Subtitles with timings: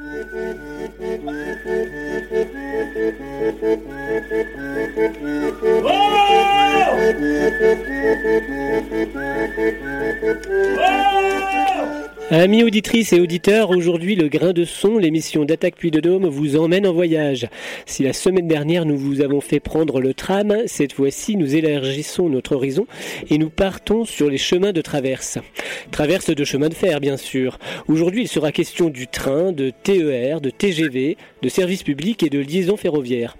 [0.00, 0.40] Whoa!
[10.76, 11.99] Whoa!
[12.32, 16.54] Amis auditrices et auditeurs, aujourd'hui le grain de son, l'émission d'Attaque Puy de Dôme vous
[16.54, 17.48] emmène en voyage.
[17.86, 22.28] Si la semaine dernière nous vous avons fait prendre le tram, cette fois-ci nous élargissons
[22.28, 22.86] notre horizon
[23.30, 25.38] et nous partons sur les chemins de traverse.
[25.90, 27.58] Traverse de chemin de fer bien sûr.
[27.88, 32.38] Aujourd'hui il sera question du train, de TER, de TGV, de services publics et de
[32.38, 33.36] liaisons ferroviaires.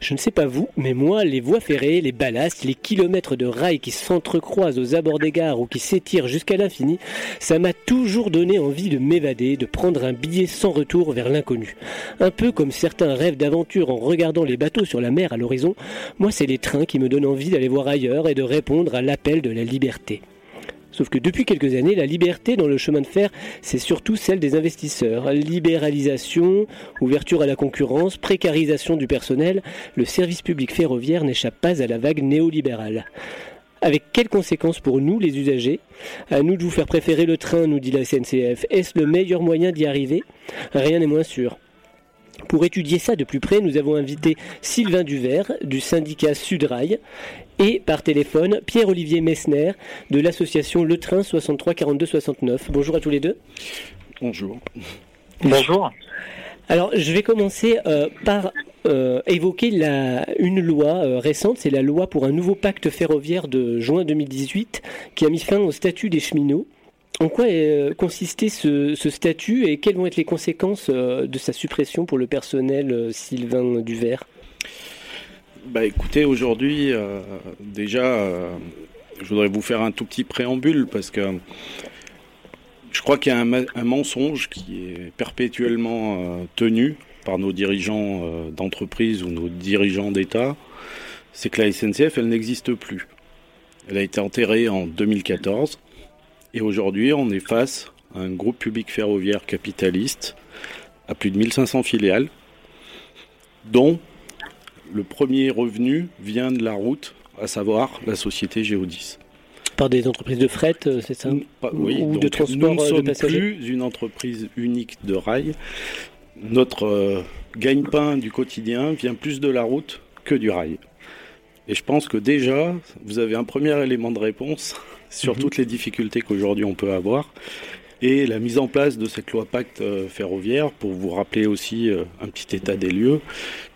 [0.00, 3.46] Je ne sais pas vous, mais moi, les voies ferrées, les ballasts, les kilomètres de
[3.46, 6.98] rails qui s'entrecroisent aux abords des gares ou qui s'étirent jusqu'à l'infini,
[7.40, 11.76] ça m'a toujours donné envie de m'évader, de prendre un billet sans retour vers l'inconnu.
[12.20, 15.74] Un peu comme certains rêvent d'aventure en regardant les bateaux sur la mer à l'horizon,
[16.18, 19.02] moi c'est les trains qui me donnent envie d'aller voir ailleurs et de répondre à
[19.02, 20.22] l'appel de la liberté.
[20.98, 23.30] Sauf que depuis quelques années, la liberté dans le chemin de fer,
[23.62, 25.32] c'est surtout celle des investisseurs.
[25.32, 26.66] Libéralisation,
[27.00, 29.62] ouverture à la concurrence, précarisation du personnel,
[29.94, 33.04] le service public ferroviaire n'échappe pas à la vague néolibérale.
[33.80, 35.78] Avec quelles conséquences pour nous, les usagers?
[36.32, 38.66] À nous de vous faire préférer le train, nous dit la SNCF.
[38.68, 40.24] Est-ce le meilleur moyen d'y arriver?
[40.72, 41.58] Rien n'est moins sûr.
[42.46, 46.98] Pour étudier ça de plus près, nous avons invité Sylvain Duvert du syndicat Sudrail
[47.58, 49.72] et par téléphone Pierre-Olivier Messner
[50.10, 52.70] de l'association Le Train 63 42 69.
[52.70, 53.36] Bonjour à tous les deux.
[54.20, 54.58] Bonjour.
[55.42, 55.90] Bonjour.
[56.68, 58.52] Alors je vais commencer euh, par
[58.86, 63.48] euh, évoquer la, une loi euh, récente, c'est la loi pour un nouveau pacte ferroviaire
[63.48, 64.82] de juin 2018
[65.14, 66.66] qui a mis fin au statut des cheminots.
[67.20, 67.46] En quoi
[67.96, 72.28] consistait ce, ce, statut et quelles vont être les conséquences de sa suppression pour le
[72.28, 74.24] personnel Sylvain Duvert?
[75.68, 77.20] Bah écoutez, aujourd'hui, euh,
[77.60, 78.56] déjà, euh,
[79.20, 81.34] je voudrais vous faire un tout petit préambule parce que
[82.90, 86.96] je crois qu'il y a un, mensonge qui est perpétuellement euh, tenu
[87.26, 90.56] par nos dirigeants d'entreprise ou nos dirigeants d'État,
[91.34, 93.06] c'est que la SNCF, elle n'existe plus.
[93.90, 95.78] Elle a été enterrée en 2014
[96.54, 100.36] et aujourd'hui, on est face à un groupe public ferroviaire capitaliste
[101.08, 102.28] à plus de 1500 filiales,
[103.66, 103.98] dont
[104.92, 109.18] le premier revenu vient de la route, à savoir la société Géodis.
[109.76, 111.30] Par des entreprises de fret, euh, c'est ça
[111.72, 115.52] Oui, ou de transport nous ne euh, sommes plus une entreprise unique de rail.
[116.42, 117.22] Notre euh,
[117.56, 120.78] gagne-pain du quotidien vient plus de la route que du rail.
[121.68, 122.74] Et je pense que déjà,
[123.04, 124.74] vous avez un premier élément de réponse
[125.10, 125.40] sur mhm.
[125.40, 127.32] toutes les difficultés qu'aujourd'hui on peut avoir
[128.00, 131.90] et la mise en place de cette loi pacte euh, ferroviaire, pour vous rappeler aussi
[131.90, 133.20] euh, un petit état des lieux,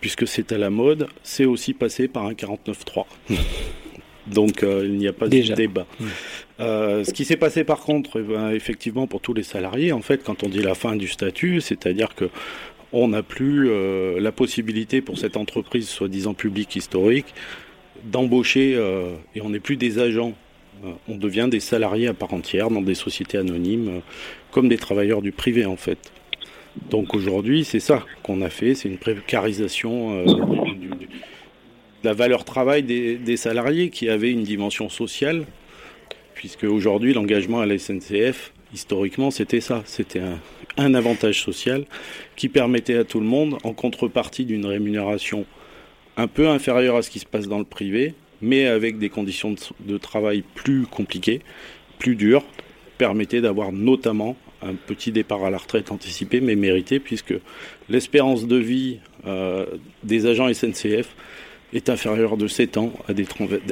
[0.01, 3.05] puisque c'est à la mode, c'est aussi passé par un 49-3.
[4.29, 5.87] Donc euh, il n'y a pas de débat.
[5.99, 6.07] Mmh.
[6.61, 10.23] ce qui s'est passé par contre, eh ben, effectivement pour tous les salariés, en fait,
[10.23, 12.31] quand on dit la fin du statut, c'est-à-dire que
[12.93, 13.71] on n'a plus
[14.21, 17.35] la possibilité pour cette entreprise soi-disant publique historique
[18.05, 18.73] d'embaucher
[19.35, 20.35] et on n'est plus des agents
[20.85, 24.01] euh, on devient des salariés à part entière dans des sociétés anonymes, euh,
[24.51, 26.13] comme des travailleurs du privé en fait.
[26.91, 31.07] Donc aujourd'hui, c'est ça qu'on a fait, c'est une précarisation euh, de
[32.03, 35.45] la valeur travail des, salariés qui avait une dimension sociale,
[36.35, 40.41] puisque aujourd'hui l'engagement à la SNCF, historiquement, c'était ça, c'était un,
[40.79, 41.85] un, avantage social
[42.35, 45.45] qui permettait à tout le monde, en contrepartie d'une rémunération
[46.17, 49.55] un peu inférieure à ce qui se passe dans le privé, mais avec des conditions
[49.81, 51.41] de, travail plus compliquées,
[51.99, 52.45] plus dures,
[52.99, 57.35] permettait d'avoir notamment un petit départ à la retraite anticipé, mais mérité, puisque
[57.89, 59.67] l'espérance de vie euh,
[60.05, 61.15] des agents SNCF
[61.73, 63.27] est inférieure de 7 ans à des,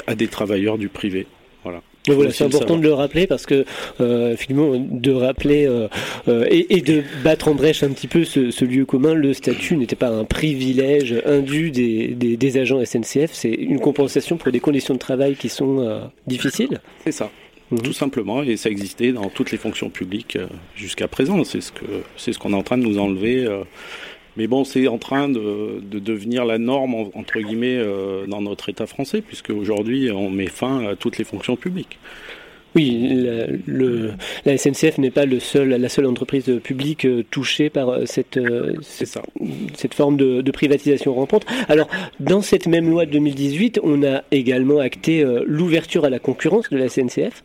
[0.07, 1.27] à des travailleurs du privé.
[1.63, 3.65] Voilà c'est important de le rappeler parce que
[4.01, 5.89] euh, finalement de rappeler euh,
[6.29, 9.15] euh, et, de battre en brèche un petit peu ce, lieu commun.
[9.15, 14.51] Le statut n'était pas un privilège indu des, des, agents SNCF, c'est une compensation pour
[14.51, 16.81] des conditions de travail qui sont difficiles.
[17.05, 17.31] C'est ça.
[17.71, 17.83] Mhm.
[17.83, 20.37] Tout simplement, et ça existait dans toutes les fonctions publiques
[20.75, 21.45] jusqu'à présent.
[21.45, 21.85] C'est ce que
[22.17, 23.47] c'est ce qu'on est en train de nous enlever
[24.41, 28.87] mais bon, c'est en train de, devenir la norme, entre guillemets, euh, dans notre État
[28.87, 31.99] français, puisque aujourd'hui, on met fin à toutes les fonctions publiques.
[32.75, 33.27] Oui,
[33.67, 34.13] le,
[34.47, 38.41] la SNCF n'est pas le seul, la seule entreprise publique euh, touchée par euh, cette,
[38.81, 41.45] cette, forme de, privatisation rampante.
[41.69, 41.89] Alors,
[42.19, 46.79] dans cette même loi de 2018, on a également acté l'ouverture à la concurrence de
[46.79, 47.45] la SNCF.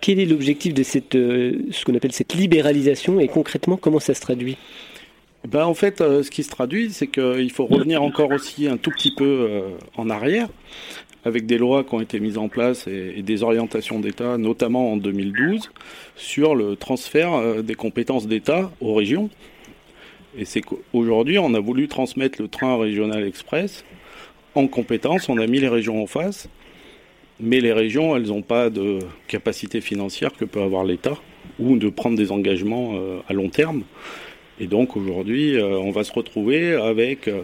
[0.00, 4.22] quel est l'objectif de cette, ce qu'on appelle cette libéralisation et concrètement, comment ça se
[4.22, 4.56] traduit?
[5.46, 8.76] Ben, En fait, euh, ce qui se traduit, c'est qu'il faut revenir encore aussi un
[8.76, 9.60] tout petit peu euh,
[9.96, 10.48] en arrière,
[11.24, 14.96] avec des lois qui ont été mises en place et, des orientations d'État, notamment en
[14.96, 15.70] 2012,
[16.16, 19.30] sur le transfert euh, des compétences d'État aux régions.
[20.36, 23.84] Et c'est qu'aujourd'hui, on a voulu transmettre le train régional express
[24.54, 26.48] en compétence, on a mis les régions en face,
[27.38, 28.98] mais les régions, elles n'ont pas de
[29.28, 31.16] capacité financière que peut avoir l'État
[31.58, 33.82] ou de prendre des engagements euh, à long terme.
[34.60, 37.42] Et donc aujourd'hui, euh, on va se retrouver avec euh,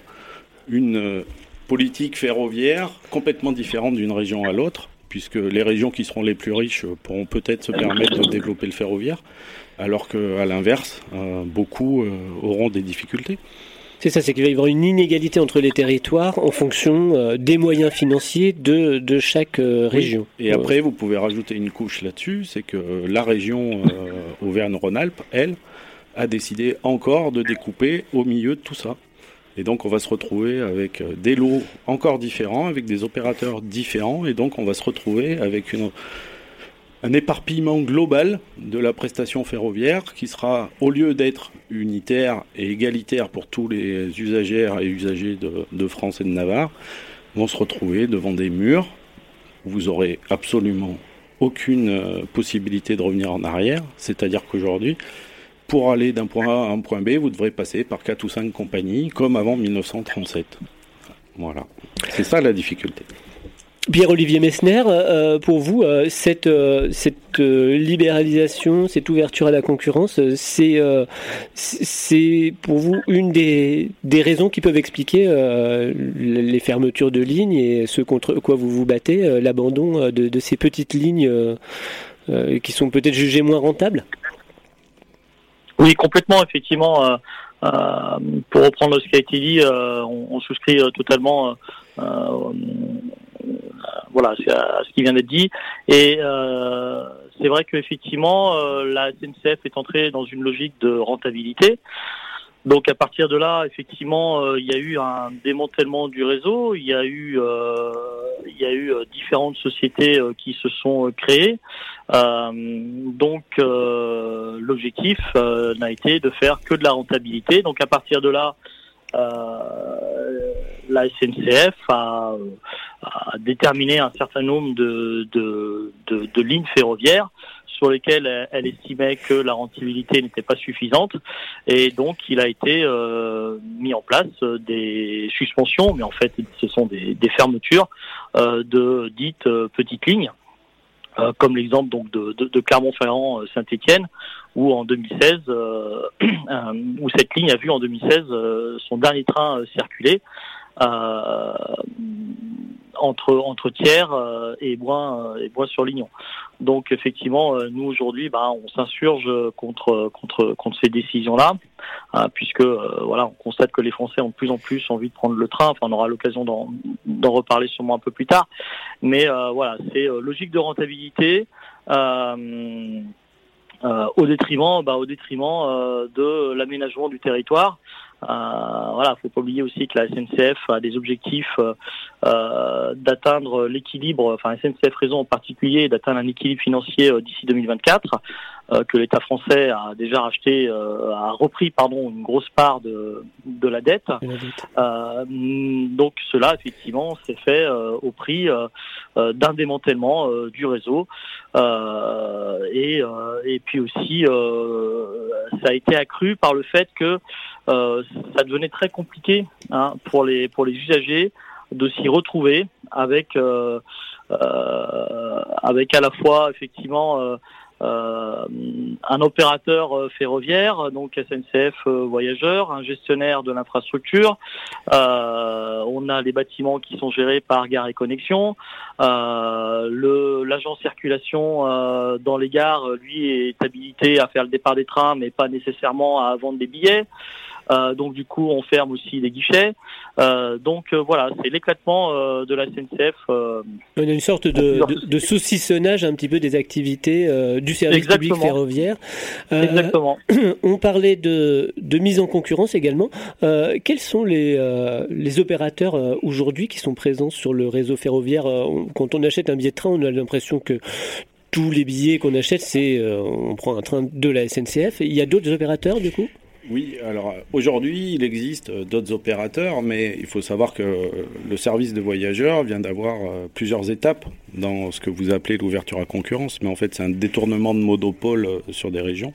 [0.68, 1.24] une
[1.66, 6.52] politique ferroviaire complètement différente d'une région à l'autre, puisque les régions qui seront les plus
[6.52, 9.22] riches pourront peut-être se permettre de développer le ferroviaire,
[9.78, 11.00] alors qu'à l'inverse,
[11.46, 12.04] beaucoup
[12.42, 13.38] auront des difficultés.
[13.98, 17.36] C'est ça, c'est qu'il va y avoir une inégalité entre les territoires en fonction euh,
[17.38, 20.26] des moyens financiers de, de chaque euh, région.
[20.38, 25.54] Et après, vous pouvez rajouter une couche là-dessus, c'est que la région euh, Auvergne-Rhône-Alpes, elle,
[26.16, 28.96] a décidé encore de découper au milieu de tout ça.
[29.56, 34.26] Et donc on va se retrouver avec des lots encore différents, avec des opérateurs différents,
[34.26, 35.74] et donc on va se retrouver avec
[37.02, 43.28] un éparpillement global de la prestation ferroviaire qui sera, au lieu d'être unitaire et égalitaire
[43.30, 45.38] pour tous les usagères et usagers
[45.72, 46.70] de, France et de Navarre,
[47.34, 48.88] vont se retrouver devant des murs
[49.66, 50.96] vous aurez absolument
[51.40, 53.82] aucune euh, possibilité de revenir en arrière.
[53.98, 54.96] C'est-à-dire qu'aujourd'hui,
[55.66, 58.28] pour aller d'un point A à un point B, vous devrez passer par 4 ou
[58.28, 60.58] 5 compagnies, comme avant 1937.
[61.36, 61.66] Voilà.
[62.10, 63.04] C'est ça la difficulté.
[63.90, 70.20] Pierre-Olivier Messner, euh, pour vous, euh, cette, euh, cette libéralisation, cette ouverture à la concurrence,
[70.34, 70.82] c'est
[71.54, 75.28] c'est pour vous une des, des raisons qui peuvent expliquer
[76.18, 80.56] les fermetures de lignes et ce contre quoi vous vous battez, l'abandon de, de, ces
[80.56, 81.30] petites lignes
[82.62, 84.04] qui sont peut-être jugées moins rentables?
[85.78, 87.18] Oui, complètement, effectivement.
[88.50, 91.56] pour reprendre ce qui a été dit, on, on, souscrit totalement
[94.16, 95.50] voilà, c'est à ce qui vient d'être dit.
[95.88, 97.04] Et euh,
[97.38, 101.78] c'est vrai qu'effectivement, euh, la SNCF est entrée dans une logique de rentabilité.
[102.66, 106.74] Donc à partir de là, effectivement, euh, il y a eu un démantèlement du réseau,
[106.74, 107.40] il y a eu,
[108.46, 111.58] il y a eu différentes sociétés qui se sont créées.
[112.12, 117.62] donc l'objectif n'a été de faire que de la rentabilité.
[117.62, 118.56] Donc à partir de là,
[120.88, 122.34] la SNCF a,
[123.38, 125.92] déterminé un certain nombre de,
[126.36, 127.28] lignes ferroviaires
[127.66, 131.12] sur lesquelles elle, estimait que la rentabilité n'était pas suffisante
[131.66, 134.28] et donc il a été euh, mis en place
[134.60, 137.88] des suspensions, mais en fait ce sont des, fermetures
[138.36, 140.30] euh, de dites euh, petites lignes.
[141.38, 144.06] comme l'exemple donc de, de, Clermont-Ferrand Saint-Étienne
[144.56, 145.48] où en 2016
[147.00, 148.24] où cette ligne a vu en 2016
[148.88, 150.20] son dernier train circuler
[150.82, 151.54] euh,
[152.98, 156.08] entre entre tiers euh, et bois et bois sur Lignon.
[156.60, 161.52] Donc effectivement, euh, nous aujourd'hui, bah, on s'insurge contre contre contre ces décisions-là,
[162.34, 165.34] puisque voilà, on constate que les Français ont de plus en plus envie de prendre
[165.34, 165.68] le train.
[165.68, 166.68] Enfin, on aura l'occasion d'en
[167.04, 168.48] d'en reparler sûrement un peu plus tard.
[169.02, 171.46] Mais voilà, c'est logique de rentabilité.
[173.84, 177.78] Euh, au détriment, bah, au détriment de l'aménagement du territoire.
[178.22, 181.74] Euh, voilà, faut pas oublier aussi que la SNCF a des objectifs euh,
[182.24, 188.22] euh, d'atteindre l'équilibre, enfin SNCF Réseau en particulier, d'atteindre un équilibre financier d'ici 2024.
[188.72, 193.24] Euh, que l'État français a déjà racheté, euh, a repris pardon une grosse part de,
[193.44, 194.08] de la dette.
[194.76, 198.48] Euh, donc cela effectivement s'est fait au prix
[199.14, 201.06] d'un démantèlement du réseau
[201.54, 203.02] et,
[203.44, 204.24] et puis aussi
[205.62, 207.20] ça a été accru par le fait que
[207.66, 211.32] ça devenait très compliqué hein, pour les pour les usagers
[211.72, 213.36] de s'y retrouver avec
[215.62, 217.38] avec à la fois effectivement
[217.82, 218.46] euh,
[219.06, 224.38] un opérateur euh, ferroviaire, donc SNCF euh, Voyageurs, un gestionnaire de l'infrastructure.
[224.90, 228.56] on a les bâtiments qui sont gérés par Gare et Connexion.
[228.98, 231.64] L'agent circulation
[232.18, 236.24] dans les gares, lui, est habilité à faire le départ des trains, mais pas nécessairement
[236.24, 237.04] à vendre des billets.
[237.70, 239.72] Euh, donc du coup, on ferme aussi les guichets.
[240.18, 242.12] Euh, donc euh, voilà, c'est l'éclatement
[242.44, 243.14] de la SNCF.
[243.28, 243.62] on
[243.96, 247.28] a une sorte de, de, saucissonnage un petit peu des activités
[247.60, 248.96] du service public ferroviaire.
[249.50, 250.18] Exactement.
[250.62, 253.10] On parlait de, de, mise en concurrence également.
[253.40, 254.56] quels sont les,
[255.10, 258.44] les opérateurs aujourd'hui qui sont présents sur le réseau ferroviaire
[258.94, 260.78] Quand on achète un billet de train, on a l'impression que
[261.50, 265.00] tous les billets qu'on achète, c'est on prend un train de la SNCF.
[265.00, 266.28] Il y a d'autres opérateurs du coup?
[266.70, 271.08] Oui, alors aujourd'hui, il existe euh, d'autres opérateurs, mais il faut savoir que euh,
[271.48, 276.00] le service de voyageurs vient d'avoir euh, plusieurs étapes dans ce que vous appelez l'ouverture
[276.00, 279.32] à concurrence, mais en fait, c'est un détournement de monopole sur des régions.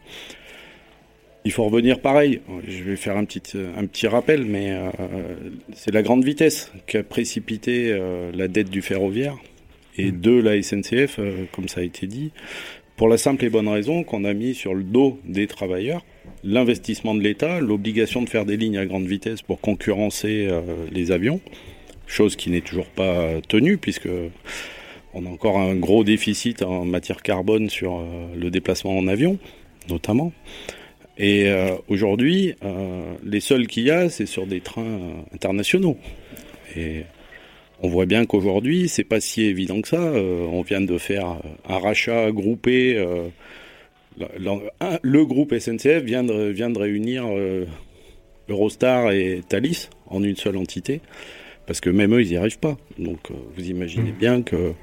[1.45, 2.41] il faut revenir pareil.
[2.67, 3.41] Je vais faire un petit,
[3.77, 4.89] un petit rappel, mais euh,
[5.73, 9.37] c'est la grande vitesse qui a précipité euh, la dette du ferroviaire
[9.97, 10.21] et mmh.
[10.21, 12.31] de la SNCF, euh, comme ça a été dit,
[13.01, 16.05] pour la simple et bonne raison qu'on a mis sur le dos des travailleurs
[16.43, 20.47] l'investissement de l'État, l'obligation de faire des lignes à grande vitesse pour concurrencer
[20.91, 21.41] les avions,
[22.05, 24.07] chose qui n'est toujours pas tenue puisque
[25.15, 28.05] on a encore un gros déficit en matière carbone sur
[28.35, 29.39] le déplacement en avion,
[29.89, 30.31] notamment.
[31.17, 35.97] Et euh, aujourd'hui, euh, les seuls qu'il y a, c'est sur des trains euh, internationaux.
[36.77, 37.01] Et
[37.81, 39.99] on voit bien qu'aujourd'hui, c'est pas si évident que ça.
[40.01, 43.03] on vient de faire un rachat groupé.
[44.17, 47.25] le groupe SNCF vient de, vient de réunir
[48.49, 51.01] Eurostar et Thalys en une seule entité,
[51.65, 52.77] parce que même eux, ils n'y arrivent pas.
[52.99, 53.19] Donc,
[53.55, 54.19] vous imaginez mmh.
[54.19, 54.73] bien que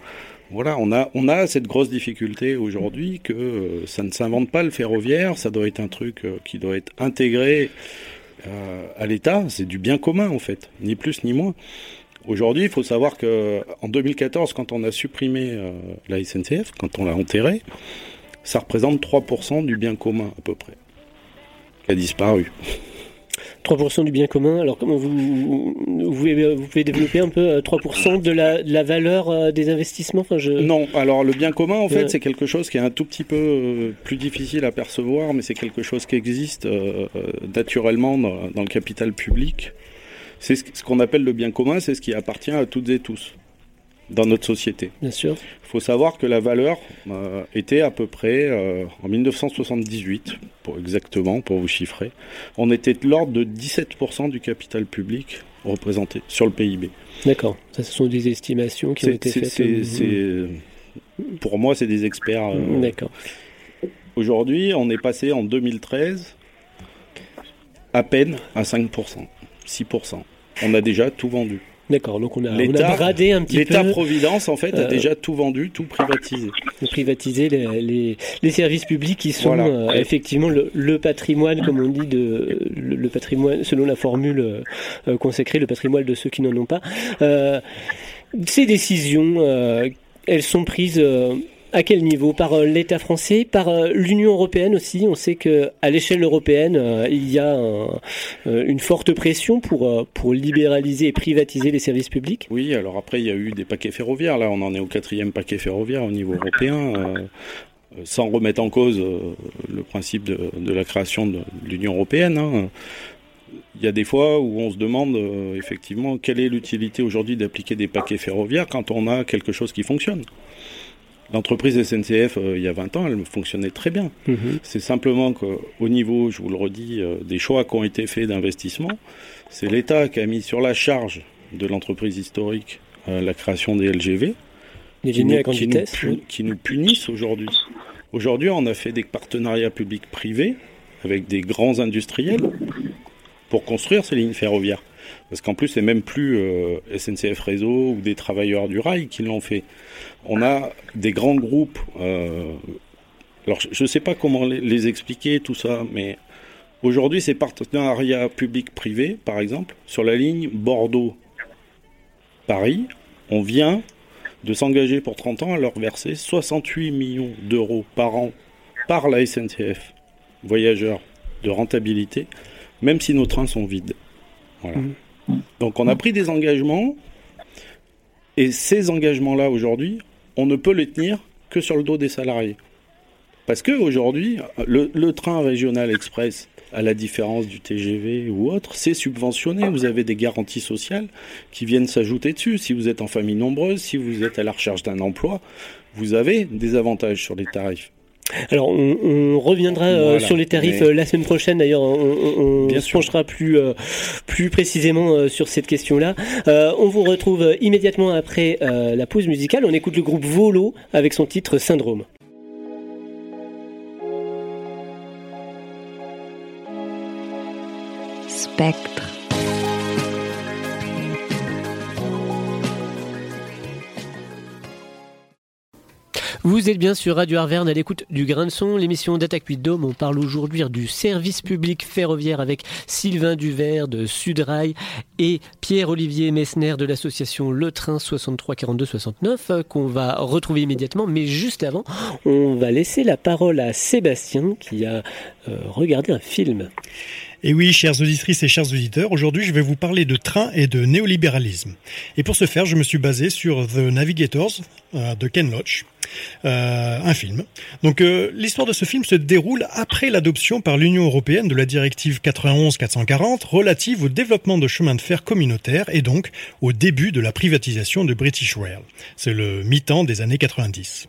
[0.51, 4.63] voilà, on a, on a cette grosse difficulté aujourd'hui que euh, ça ne s'invente pas
[4.63, 7.71] le ferroviaire, ça doit être un truc euh, qui doit être intégré
[8.47, 11.55] euh, à l'État, c'est du bien commun en fait, ni plus ni moins.
[12.29, 15.59] Aujourd'hui, il faut savoir que en 2014, quand on a supprimé
[16.09, 17.63] la SNCF, quand on l'a enterré,
[18.45, 20.75] ça représente 3% du bien commun à peu près,
[21.85, 22.53] qui a disparu.
[23.65, 24.61] 3% du bien commun.
[24.61, 28.73] Alors comment vous, vous, pouvez, vous pouvez développer un peu 3% euh, de la, de
[28.73, 30.23] la valeur euh, des investissements?
[30.23, 30.53] Enfin, je...
[30.53, 33.25] Non, alors le bien commun en fait c'est quelque chose qui est un tout petit
[33.25, 36.67] peu euh, plus difficile à percevoir, mais c'est quelque chose qui existe
[37.55, 39.73] naturellement dans, dans, le capital public.
[40.41, 43.35] C'est ce qu'on appelle le bien commun, c'est ce qui appartient à toutes et tous
[44.11, 44.91] dans notre société.
[45.03, 45.35] Bien sûr.
[45.65, 46.79] Il faut savoir que la valeur
[47.11, 52.13] euh, était à peu près euh, en 1978, pour exactement, pour vous chiffrer,
[52.57, 56.91] on était de l'ordre de 17% du capital public représenté sur le PIB.
[57.27, 57.57] D'accord.
[57.73, 59.61] Ça, ce sont des estimations qui ont été faites.
[60.01, 60.49] Euh,
[61.41, 62.55] pour moi, c'est des experts.
[62.81, 63.11] D'accord.
[64.17, 66.35] Aujourd'hui, on est passé en 2013
[67.93, 69.27] à peine à 5%,
[69.69, 70.23] 6%.
[70.63, 71.61] On a déjà tout vendu.
[71.91, 73.61] D'accord, donc on a, on a, bradé un petit peu.
[73.61, 76.51] L'État-providence, en fait, a euh, déjà tout vendu, tout privatisé.
[76.91, 81.89] Privatiser les, les, les, services publics qui sont euh, effectivement le, le, patrimoine, comme on
[81.89, 84.63] dit, de, le, patrimoine, selon la formule
[85.09, 86.83] euh, consacrée, le patrimoine de ceux qui n'en ont pas.
[88.47, 89.43] ces décisions,
[90.27, 91.03] elles sont prises
[91.73, 92.33] à quel niveau?
[92.33, 95.07] Par euh, l'État français, par euh, l'Union européenne aussi?
[95.09, 97.59] On sait que à l'échelle européenne, euh, il y a
[98.47, 102.47] une forte pression pour pour libéraliser et privatiser les services publics?
[102.51, 104.39] Oui, alors après il y a eu des paquets ferroviaires.
[104.39, 106.93] Là, on en est au quatrième paquet ferroviaire au niveau européen.
[108.05, 112.39] sans remettre en cause le principe de, la création de, l'Union européenne.
[112.39, 112.69] Hein.
[113.77, 115.17] Il y a des fois où on se demande
[115.57, 119.83] effectivement quelle est l'utilité aujourd'hui d'appliquer des paquets ferroviaires quand on a quelque chose qui
[119.83, 120.23] fonctionne.
[121.33, 124.11] L'entreprise SNCF, euh, il y a 20 ans, elle fonctionnait très bien.
[124.27, 124.61] Mhm.
[124.63, 128.29] C'est simplement qu'au niveau, je vous le redis, euh, des choix qui ont été faits
[128.29, 128.99] d'investissement,
[129.51, 133.89] c'est l'État qui a mis sur la charge de l'entreprise historique euh, la création des
[133.89, 134.35] LGV,
[135.03, 135.43] qui, nous,
[136.29, 137.49] qui, nous, punissent aujourd'hui.
[138.13, 140.57] Aujourd'hui, on a fait des partenariats publics-privés
[141.05, 142.51] avec des grands industriels
[143.49, 144.83] pour construire ces lignes ferroviaires.
[145.31, 146.39] Parce qu'en plus, c'est même plus
[146.97, 149.65] SNCF Réseau ou des travailleurs du rail qui l'ont fait
[150.29, 151.79] on a des grands groupes.
[151.99, 152.53] Euh,
[153.47, 156.19] alors, je ne sais pas comment les, expliquer, tout ça, mais
[156.83, 161.17] aujourd'hui, ces partenariats public-privé, par exemple, sur la ligne Bordeaux-Paris,
[163.31, 163.83] on vient
[164.45, 168.31] de s'engager pour 30 ans à leur verser 68 millions d'euros par an
[168.87, 169.95] par la SNCF,
[170.45, 171.01] voyageurs
[171.43, 172.27] de rentabilité,
[172.81, 173.95] même si nos trains sont vides.
[175.61, 176.97] Donc on a pris des engagements,
[178.37, 179.99] et ces engagements-là aujourd'hui,
[180.37, 181.19] on ne peut les tenir
[181.51, 182.57] que sur le dos des salariés.
[183.47, 188.95] Parce qu'aujourd'hui, le, le train régional express, à la différence du TGV ou autre, c'est
[188.95, 189.69] subventionné.
[189.69, 191.09] Vous avez des garanties sociales
[191.51, 192.59] qui viennent s'ajouter dessus.
[192.59, 195.41] Si vous êtes en famille nombreuse, si vous êtes à la recherche d'un emploi,
[195.95, 197.91] vous avez des avantages sur les tarifs.
[198.51, 201.59] Alors, on, reviendra euh, sur les tarifs euh, la semaine prochaine.
[201.59, 203.73] D'ailleurs, on, se penchera plus, euh,
[204.27, 206.15] plus précisément sur cette question-là.
[206.47, 209.65] on vous retrouve immédiatement après la pause musicale.
[209.65, 212.05] On écoute le groupe Volo avec son titre Syndrome.
[218.29, 219.08] Spectre.
[226.51, 229.59] Vous êtes bien sur Radio Arverne à l'écoute du Grain de Son, l'émission d'Attaque 8
[229.59, 229.85] Dôme.
[229.85, 234.73] On parle aujourd'hui du service public ferroviaire avec Sylvain Duvert de Sudrail
[235.19, 241.07] et Pierre-Olivier Messner de l'association Le Train 63 42 69 qu'on va retrouver immédiatement.
[241.07, 241.85] Mais juste avant,
[242.25, 245.03] on va laisser la parole à Sébastien qui a
[245.49, 246.71] euh, regardé un film.
[247.45, 250.67] Et oui, chères auditrices et chers auditeurs, aujourd'hui je vais vous parler de train et
[250.67, 251.75] de néolibéralisme.
[252.17, 254.61] Et pour ce faire, je me suis basé sur The Navigators
[254.97, 255.85] euh, de Ken Loach,
[256.45, 257.45] euh, un film.
[257.85, 261.65] Donc euh, l'histoire de ce film se déroule après l'adoption par l'Union européenne de la
[261.65, 267.21] directive 91-440 relative au développement de chemins de fer communautaires et donc au début de
[267.21, 268.81] la privatisation de British Rail.
[269.17, 271.07] C'est le mi-temps des années 90.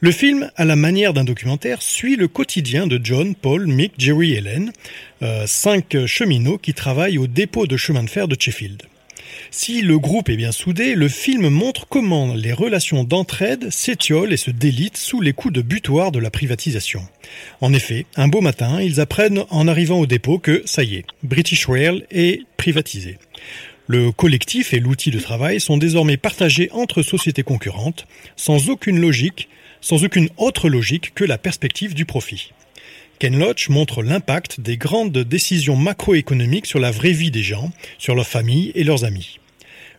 [0.00, 4.34] Le film, à la manière d'un documentaire, suit le quotidien de John, Paul, Mick, Jerry
[4.34, 4.70] et Helen,
[5.22, 8.84] euh, cinq cheminots qui travaillent au dépôt de chemin de fer de Sheffield.
[9.50, 14.36] Si le groupe est bien soudé, le film montre comment les relations d'entraide s'étiolent et
[14.36, 17.02] se délitent sous les coups de butoir de la privatisation.
[17.60, 21.06] En effet, un beau matin, ils apprennent en arrivant au dépôt que, ça y est,
[21.24, 23.18] British Rail est privatisé.
[23.88, 29.48] Le collectif et l'outil de travail sont désormais partagés entre sociétés concurrentes, sans aucune logique,
[29.80, 32.52] sans aucune autre logique que la perspective du profit.
[33.18, 38.14] Ken Loach montre l'impact des grandes décisions macroéconomiques sur la vraie vie des gens, sur
[38.14, 39.40] leurs familles et leurs amis.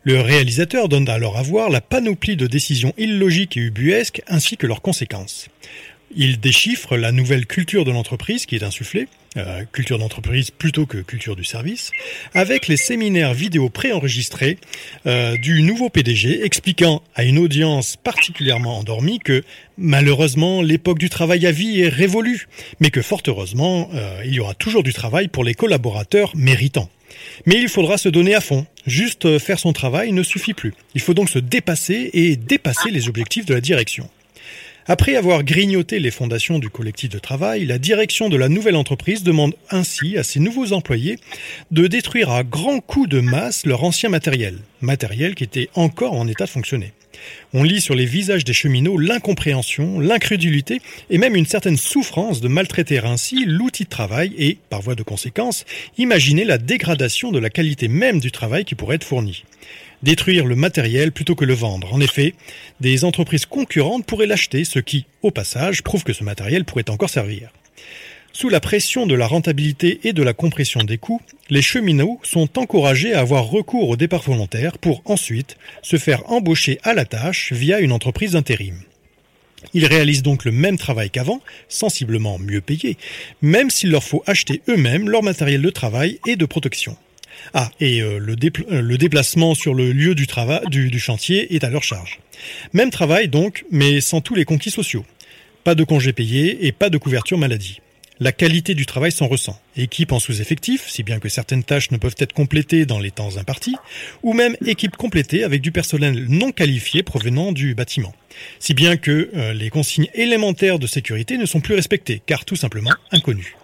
[0.03, 4.65] Le réalisateur donne alors à voir la panoplie de décisions illogiques et ubuesques ainsi que
[4.65, 5.49] leurs conséquences.
[6.15, 10.97] Il déchiffre la nouvelle culture de l'entreprise qui est insufflée, euh, culture d'entreprise plutôt que
[10.97, 11.91] culture du service,
[12.33, 14.57] avec les séminaires vidéo préenregistrés
[15.05, 19.43] euh, du nouveau PDG expliquant à une audience particulièrement endormie que
[19.77, 22.47] malheureusement l'époque du travail à vie est révolue,
[22.79, 26.89] mais que fort heureusement euh, il y aura toujours du travail pour les collaborateurs méritants.
[27.45, 28.65] Mais il faudra se donner à fond.
[28.87, 30.73] Juste faire son travail ne suffit plus.
[30.95, 34.09] Il faut donc se dépasser et dépasser les objectifs de la direction.
[34.91, 39.21] Après avoir grignoté les fondations du collectif de travail, la direction de la nouvelle entreprise
[39.21, 41.19] demande ainsi à ses nouveaux employés
[41.69, 46.27] de détruire à grands coups de masse leur ancien matériel, matériel qui était encore en
[46.27, 46.91] état de fonctionner.
[47.53, 50.81] On lit sur les visages des cheminots l'incompréhension, l'incrédulité
[51.11, 55.03] et même une certaine souffrance de maltraiter ainsi l'outil de travail et, par voie de
[55.03, 55.65] conséquence,
[55.99, 59.43] imaginer la dégradation de la qualité même du travail qui pourrait être fourni
[60.03, 61.93] détruire le matériel plutôt que le vendre.
[61.93, 62.33] En effet,
[62.79, 67.09] des entreprises concurrentes pourraient l'acheter, ce qui, au passage, prouve que ce matériel pourrait encore
[67.09, 67.49] servir.
[68.31, 72.59] Sous la pression de la rentabilité et de la compression des coûts, les cheminots sont
[72.59, 77.51] encouragés à avoir recours au départ volontaire pour ensuite se faire embaucher à la tâche
[77.51, 78.75] via une entreprise d'intérim.
[79.73, 82.97] Ils réalisent donc le même travail qu'avant, sensiblement mieux payé,
[83.41, 86.95] même s'il leur faut acheter eux-mêmes leur matériel de travail et de protection.
[87.53, 90.27] Ah, et euh, euh, le, déplacement sur le lieu du,
[90.67, 92.19] du, du chantier est à leur charge.
[92.73, 95.05] Même travail donc, mais sans tous les conquis sociaux.
[95.63, 97.79] Pas de congés payés et pas de couverture maladie.
[98.21, 99.57] La qualité du travail s'en ressent.
[99.77, 103.37] Équipe en sous-effectif, si bien que certaines tâches ne peuvent être complétées dans les temps
[103.37, 103.77] impartis,
[104.23, 108.13] ou même équipe complétée avec du personnel non qualifié provenant du bâtiment.
[108.59, 112.57] Si bien que euh, les consignes élémentaires de sécurité ne sont plus respectées, car tout
[112.57, 113.55] simplement inconnues.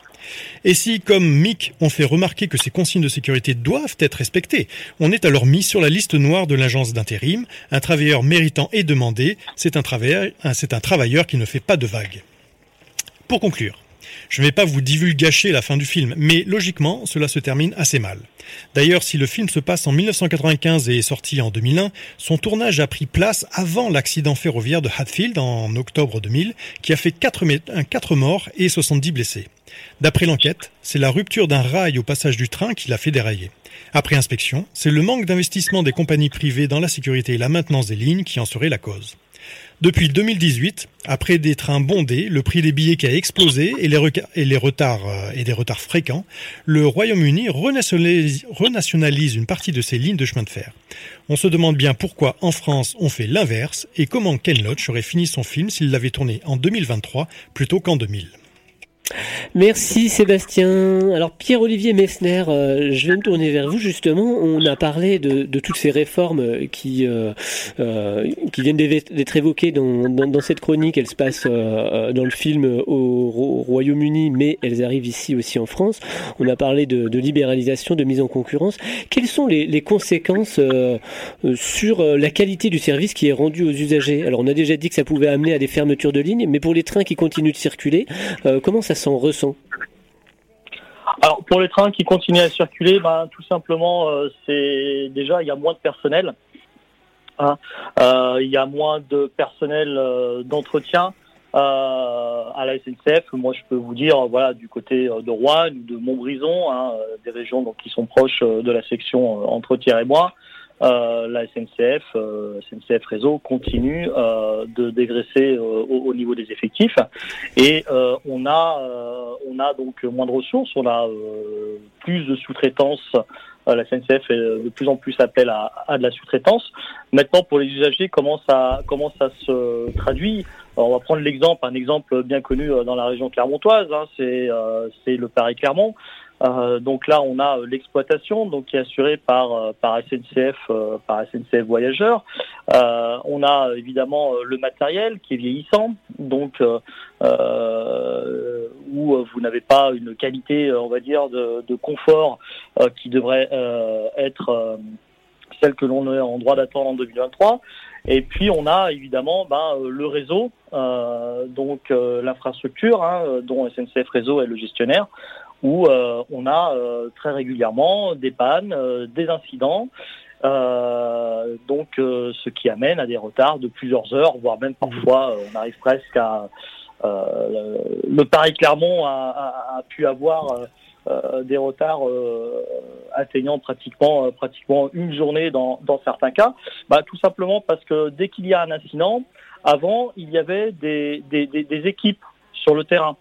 [0.63, 4.67] Et si, comme Mick, on fait remarquer que ces consignes de sécurité doivent être respectées,
[4.99, 7.45] on est alors mis sur la liste noire de l'agence d'intérim.
[7.71, 12.23] Un travailleur méritant et demandé, c'est un, travailleur, qui ne fait pas de vagues.
[13.27, 13.79] Pour conclure,
[14.29, 17.73] je ne vais pas vous divulgacher la fin du film, mais logiquement, cela se termine
[17.77, 18.19] assez mal.
[18.73, 22.79] D'ailleurs, si le film se passe en 1995 et est sorti en 2001, son tournage
[22.79, 27.45] a pris place avant l'accident ferroviaire de Hatfield en octobre 2000, qui a fait 4,
[27.89, 29.47] 4 morts et 70 blessés.
[30.01, 33.51] D'après l'enquête, c'est la rupture d'un rail au passage du train qui l'a fait dérailler.
[33.93, 37.87] Après inspection, c'est le manque d'investissement des compagnies privées dans la sécurité et la maintenance
[37.87, 39.17] des lignes qui en serait la cause.
[39.81, 43.97] Depuis 2018, après des trains bondés, le prix des billets qui a explosé et les,
[44.57, 46.25] retards euh, des retards fréquents,
[46.65, 50.71] le Royaume-Uni renationalise, une partie de ses lignes de chemin de fer.
[51.27, 55.01] On se demande bien pourquoi en France on fait l'inverse et comment Ken Loach aurait
[55.01, 58.29] fini son film s'il l'avait tourné en 2023 plutôt qu'en 2000.
[59.57, 61.11] Merci Sébastien.
[61.11, 64.37] Alors Pierre-Olivier Messner, euh, je vais me tourner vers vous justement.
[64.41, 67.31] On a parlé de, toutes ces réformes qui, euh,
[67.79, 70.97] euh, qui viennent d'être évoquées dans, cette chronique.
[70.97, 76.01] Elles se passent dans le film au, Royaume-Uni, mais elles arrivent ici aussi en France.
[76.37, 78.77] On a parlé de, libéralisation, de mise en concurrence.
[79.09, 80.59] Quelles sont les, les conséquences
[81.55, 84.27] sur la qualité du service qui est rendu aux usagers?
[84.27, 86.59] Alors on a déjà dit que ça pouvait amener à des fermetures de lignes, mais
[86.59, 88.05] pour les trains qui continuent de circuler,
[88.61, 89.44] comment ça s'en ressent?
[91.21, 95.47] Alors pour les trains qui continuent à circuler, ben, tout simplement, euh, c'est déjà il
[95.47, 96.33] y a moins de personnel,
[97.39, 97.57] hein.
[97.99, 101.13] euh, il y a moins de personnel euh, d'entretien,
[101.57, 105.95] à la SNCF, moi je peux vous dire, voilà, du côté de Rouen ou de
[105.95, 106.91] Montbrison, hein,
[107.23, 110.33] des régions donc qui sont proches de la section entre Thiers et moi,
[110.81, 116.95] euh, la SNCF, euh, SNCF Réseau continue euh, de dégraisser au, niveau des effectifs
[117.55, 117.85] et
[118.25, 118.81] on a
[119.47, 121.07] on a donc moins de ressources, on a
[121.99, 123.01] plus de sous-traitance.
[123.67, 126.71] la SNCF est de plus en plus appel à, à de la sous-traitance.
[127.11, 130.45] Maintenant, pour les usagers, comment ça comment ça se traduit?
[130.77, 134.49] On va prendre l'exemple, un exemple bien connu dans la région clermontoise, hein, c'est
[135.03, 135.95] c'est le Paris-Clermont.
[136.43, 140.57] Euh, donc là, on a euh, l'exploitation, donc qui est assurée par euh, par SNCF,
[141.07, 142.25] par SNCF Voyageurs.
[142.73, 146.61] on a évidemment le matériel qui est vieillissant, donc
[148.93, 152.39] où vous n'avez pas une qualité, on va dire, de, de confort
[153.01, 153.49] qui devrait
[154.17, 154.79] être
[155.61, 157.61] celle que l'on est en droit d'attendre en 2023.
[158.07, 164.45] Et puis on a évidemment ben, le réseau, donc l'infrastructure, hein, dont SNCF Réseau est
[164.45, 165.07] le gestionnaire,
[165.65, 169.89] où euh, on a euh, très régulièrement des pannes, euh, des incidents.
[171.67, 175.77] donc, ce qui amène à des retards de plusieurs heures, voire même parfois, on arrive
[175.79, 176.49] presque à
[177.03, 180.45] le Paris-Clermont a, pu avoir
[181.43, 182.01] des retards
[183.13, 186.53] atteignant pratiquement pratiquement une journée dans, certains cas.
[186.89, 189.23] Bah, tout simplement parce que dès qu'il y a un incident,
[189.63, 191.21] avant il y avait des,
[191.85, 193.17] équipes sur le terrain.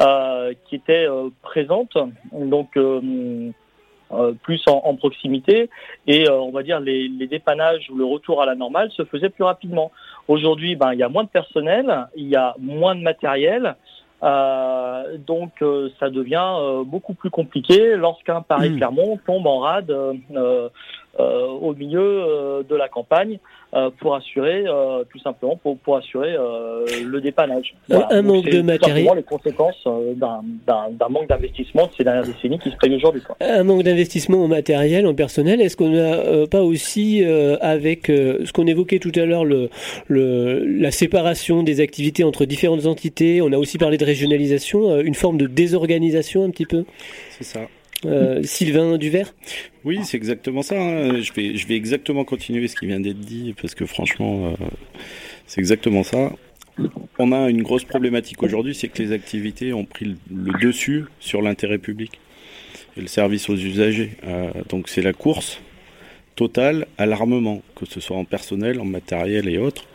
[0.00, 1.96] Euh, qui était euh, présente,
[2.32, 3.52] donc euh,
[4.42, 5.70] plus en, proximité,
[6.08, 9.28] et on va dire les, les, dépannages ou le retour à la normale se faisait
[9.28, 9.92] plus rapidement.
[10.26, 13.76] Aujourd'hui, ben, il y a moins de personnel, il y a moins de matériel,
[14.22, 15.62] euh, donc
[16.00, 20.68] ça devient beaucoup plus compliqué lorsqu'un Paris-Clermont tombe en rade euh,
[21.18, 23.38] au milieu de la campagne.
[23.74, 27.74] Euh, pour assurer, euh, tout simplement, pour, pour assurer euh, le dépannage.
[27.90, 29.10] Un manque de matériel.
[29.16, 33.20] les conséquences d'un manque d'investissement de ces dernières décennies qui se paye aujourd'hui.
[33.40, 35.60] Un manque d'investissement en matériel, en personnel.
[35.60, 37.24] Est-ce qu'on n'a pas aussi,
[37.60, 39.70] avec ce qu'on évoquait tout à l'heure, le,
[40.06, 45.16] le, la séparation des activités entre différentes entités, on a aussi parlé de régionalisation, une
[45.16, 46.84] forme de désorganisation un petit peu?
[47.30, 47.60] C'est ça.
[48.04, 49.34] Euh, Sylvain Duvert
[49.84, 50.80] Oui, c'est exactement ça.
[50.80, 51.20] Hein.
[51.20, 54.66] Je, vais, exactement continuer ce qui vient d'être dit, parce que franchement, euh,
[55.46, 56.32] c'est exactement ça.
[57.18, 61.40] On a une grosse problématique aujourd'hui, c'est que les activités ont pris le, dessus sur
[61.40, 62.18] l'intérêt public
[62.96, 64.12] et le service aux usagers.
[64.24, 65.60] Euh, donc c'est la course
[66.34, 69.86] totale à l'armement, que ce soit en personnel, en matériel et autres.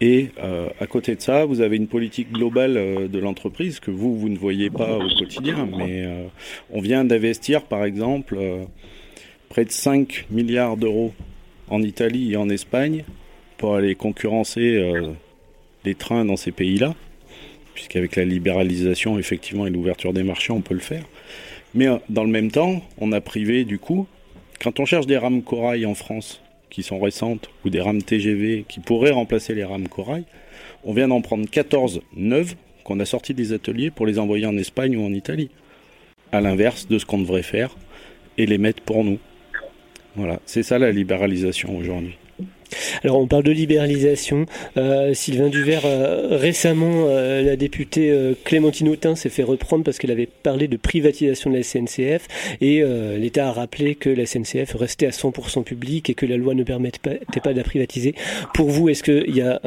[0.00, 3.90] Et euh, à côté de ça, vous avez une politique globale euh, de l'entreprise que
[3.90, 5.68] vous, vous ne voyez pas au quotidien.
[5.76, 6.24] Mais euh,
[6.70, 8.38] on vient d'investir, par exemple,
[9.48, 11.12] près de 5 milliards d'euros
[11.68, 13.04] en Italie et en Espagne
[13.56, 14.80] pour aller concurrencer
[15.84, 16.94] les trains dans ces pays-là.
[17.74, 21.04] Puisqu'avec la libéralisation, effectivement, et l'ouverture des marchés, on peut le faire.
[21.74, 24.06] Mais dans le même temps, on a privé, du coup,
[24.60, 28.64] quand on cherche des rames corail en France, qui sont récentes ou des rames TGV
[28.68, 30.24] qui pourraient remplacer les rames corail,
[30.84, 32.54] on vient d'en prendre 14 neuves
[32.84, 35.50] qu'on a sorties des ateliers pour les envoyer en Espagne ou en Italie.
[36.32, 37.76] À l'inverse de ce qu'on devrait faire
[38.36, 39.18] et les mettre pour nous.
[40.16, 42.18] Voilà, c'est ça la libéralisation aujourd'hui.
[43.04, 44.46] Alors on parle de libéralisation.
[44.76, 50.10] Euh, Sylvain Duvert, euh, récemment, euh, la députée Clémentine Autain s'est fait reprendre parce qu'elle
[50.10, 52.28] avait parlé de privatisation de la SNCF
[52.60, 52.82] et
[53.16, 56.62] l'État a rappelé que la SNCF restait à 100% publique et que la loi ne
[56.62, 57.00] permettait
[57.42, 58.14] pas, de la privatiser.
[58.54, 59.60] Pour vous, est-ce qu'il y a